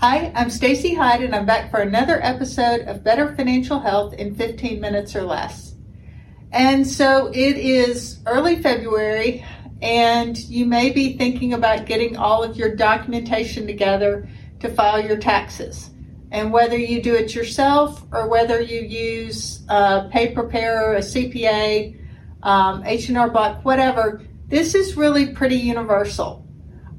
[0.00, 4.34] Hi, I'm Stacy Hyde and I'm back for another episode of Better Financial Health in
[4.34, 5.74] 15 minutes or less.
[6.52, 9.44] And so it is early February
[9.82, 14.26] and you may be thinking about getting all of your documentation together
[14.60, 15.90] to file your taxes.
[16.30, 22.00] And whether you do it yourself or whether you use a pay preparer, a CPA,
[22.42, 26.49] um, H&R Block, whatever, this is really pretty universal.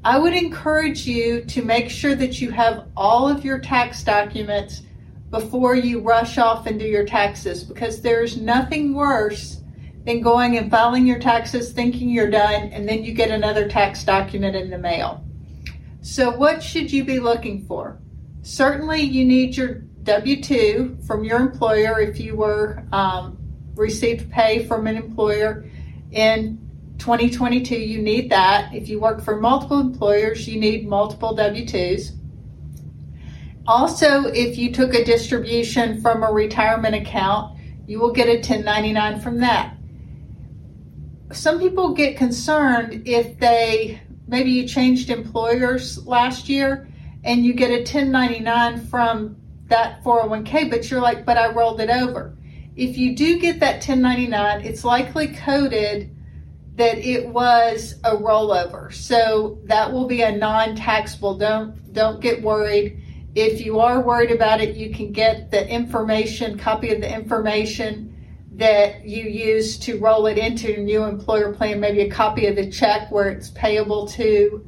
[0.04, 4.82] I would encourage you to make sure that you have all of your tax documents
[5.30, 9.60] before you rush off and do your taxes because there's nothing worse
[10.04, 14.02] than going and filing your taxes thinking you're done and then you get another tax
[14.02, 15.24] document in the mail.
[16.00, 18.00] So, what should you be looking for?
[18.42, 23.38] Certainly, you need your W 2 from your employer if you were um,
[23.76, 25.64] received pay from an employer
[26.10, 26.58] in
[27.02, 28.72] 2022, you need that.
[28.72, 32.12] If you work for multiple employers, you need multiple W 2s.
[33.66, 39.20] Also, if you took a distribution from a retirement account, you will get a 1099
[39.20, 39.76] from that.
[41.32, 46.88] Some people get concerned if they maybe you changed employers last year
[47.24, 51.90] and you get a 1099 from that 401k, but you're like, but I rolled it
[51.90, 52.36] over.
[52.76, 56.16] If you do get that 1099, it's likely coded
[56.76, 58.92] that it was a rollover.
[58.92, 61.36] So that will be a non-taxable.
[61.38, 63.02] Don't don't get worried.
[63.34, 68.08] If you are worried about it, you can get the information, copy of the information
[68.54, 72.56] that you use to roll it into your new employer plan, maybe a copy of
[72.56, 74.66] the check where it's payable to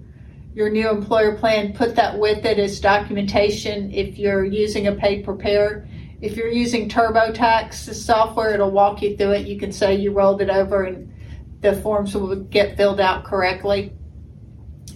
[0.55, 5.25] your new employer plan, put that with it as documentation if you're using a paid
[5.25, 5.87] preparer.
[6.21, 9.47] If you're using TurboTax, the software, it'll walk you through it.
[9.47, 11.13] You can say you rolled it over and
[11.65, 13.93] the forms will get filled out correctly.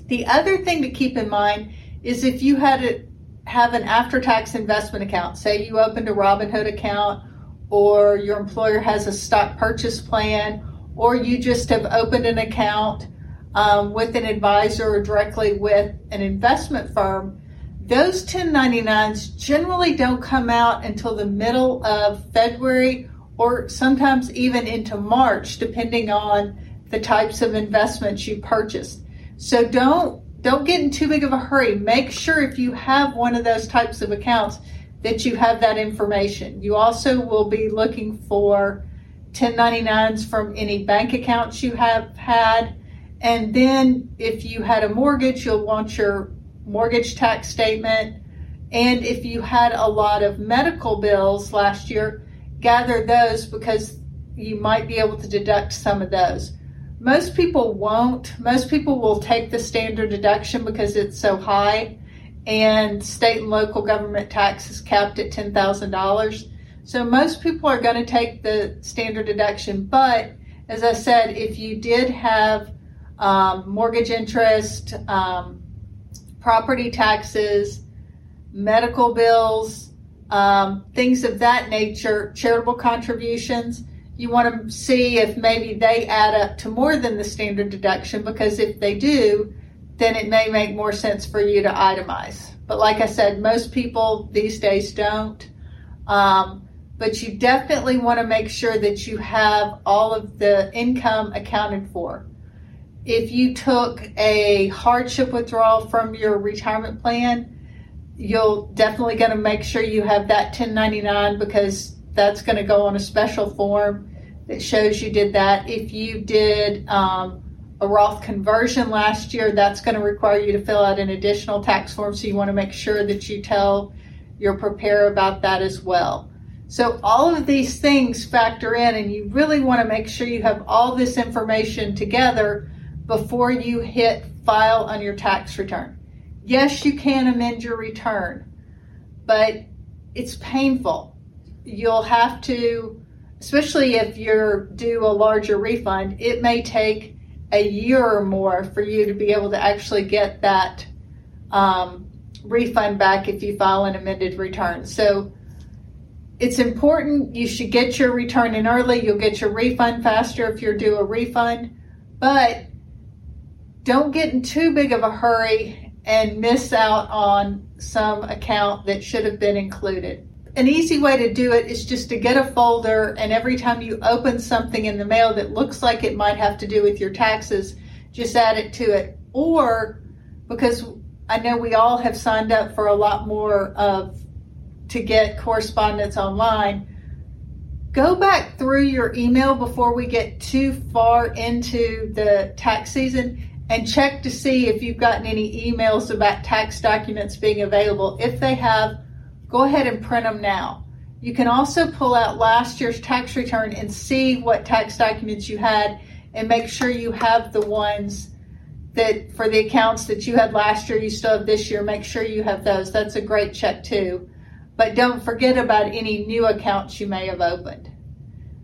[0.07, 3.07] The other thing to keep in mind is if you had to
[3.47, 7.25] have an after tax investment account, say you opened a Robinhood account
[7.71, 10.63] or your employer has a stock purchase plan
[10.95, 13.09] or you just have opened an account
[13.55, 17.41] um, with an advisor or directly with an investment firm,
[17.87, 23.09] those 1099s generally don't come out until the middle of February
[23.39, 26.59] or sometimes even into March, depending on
[26.91, 29.01] the types of investments you purchased.
[29.37, 31.75] So don't don't get in too big of a hurry.
[31.75, 34.59] Make sure if you have one of those types of accounts
[35.03, 36.63] that you have that information.
[36.63, 38.85] You also will be looking for
[39.33, 42.77] 1099s from any bank accounts you have had.
[43.21, 46.31] And then if you had a mortgage, you'll want your
[46.65, 48.23] mortgage tax statement.
[48.71, 52.28] And if you had a lot of medical bills last year,
[52.61, 53.99] gather those because
[54.37, 56.53] you might be able to deduct some of those.
[57.01, 58.39] Most people won't.
[58.39, 61.99] Most people will take the standard deduction because it's so high,
[62.47, 66.51] and state and local government tax is capped at $10,000.
[66.85, 69.85] So most people are going to take the standard deduction.
[69.85, 70.33] But
[70.69, 72.73] as I said, if you did have
[73.19, 75.63] um, mortgage interest, um,
[76.41, 77.83] property taxes,
[78.53, 79.88] medical bills,
[80.31, 83.85] um, things of that nature, charitable contributions.
[84.17, 88.23] You want to see if maybe they add up to more than the standard deduction
[88.23, 89.55] because if they do,
[89.97, 92.53] then it may make more sense for you to itemize.
[92.67, 95.49] But like I said, most people these days don't.
[96.07, 96.69] Um,
[96.99, 101.89] but you definitely want to make sure that you have all of the income accounted
[101.91, 102.27] for.
[103.05, 107.58] If you took a hardship withdrawal from your retirement plan,
[108.19, 112.83] you'll definitely going to make sure you have that 1099 because that's going to go
[112.83, 114.11] on a special form
[114.49, 115.71] that shows you did that.
[115.71, 117.41] If you did um,
[117.81, 121.63] a Roth conversion last year, that's going to require you to fill out an additional
[121.63, 122.15] tax form.
[122.15, 123.93] So you want to make sure that you tell
[124.39, 126.29] your preparer about that as well.
[126.67, 130.43] So all of these things factor in, and you really want to make sure you
[130.43, 132.71] have all this information together
[133.07, 135.98] before you hit file on your tax return.
[136.49, 138.51] Yes, you can amend your return,
[139.27, 139.67] but
[140.15, 141.15] it's painful.
[141.63, 143.05] You'll have to,
[143.39, 147.17] especially if you're due a larger refund, it may take
[147.53, 150.87] a year or more for you to be able to actually get that
[151.51, 152.11] um,
[152.43, 154.87] refund back if you file an amended return.
[154.87, 155.31] So
[156.41, 157.37] it's important.
[157.37, 159.05] You should get your return in early.
[159.05, 161.79] You'll get your refund faster if you're due a refund.
[162.19, 162.69] But
[163.83, 169.05] don't get in too big of a hurry and miss out on some account that
[169.05, 170.29] should have been included.
[170.57, 173.81] An easy way to do it is just to get a folder, and every time
[173.81, 176.99] you open something in the mail that looks like it might have to do with
[176.99, 177.77] your taxes,
[178.13, 179.19] just add it to it.
[179.33, 180.01] Or
[180.49, 180.85] because
[181.29, 184.19] I know we all have signed up for a lot more of
[184.89, 186.89] to get correspondence online.
[187.93, 193.87] Go back through your email before we get too far into the tax season and
[193.87, 198.17] check to see if you've gotten any emails about tax documents being available.
[198.21, 198.99] If they have,
[199.49, 200.85] go ahead and print them now.
[201.21, 205.59] You can also pull out last year's tax return and see what tax documents you
[205.59, 206.01] had
[206.35, 208.31] and make sure you have the ones
[208.95, 211.83] that for the accounts that you had last year, you still have this year.
[211.83, 212.93] Make sure you have those.
[212.93, 214.29] That's a great check too.
[214.77, 217.91] But don't forget about any new accounts you may have opened.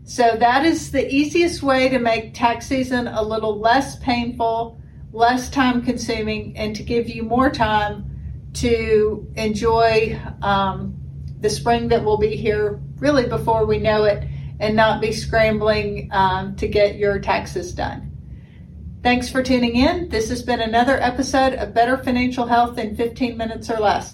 [0.05, 4.79] So that is the easiest way to make tax season a little less painful,
[5.15, 10.95] less time consuming, and to give you more time to enjoy um,
[11.41, 14.29] the spring that will be here really before we know it
[14.61, 18.11] and not be scrambling um, to get your taxes done.
[19.03, 20.09] Thanks for tuning in.
[20.09, 24.13] This has been another episode of Better Financial Health in 15 Minutes or Less.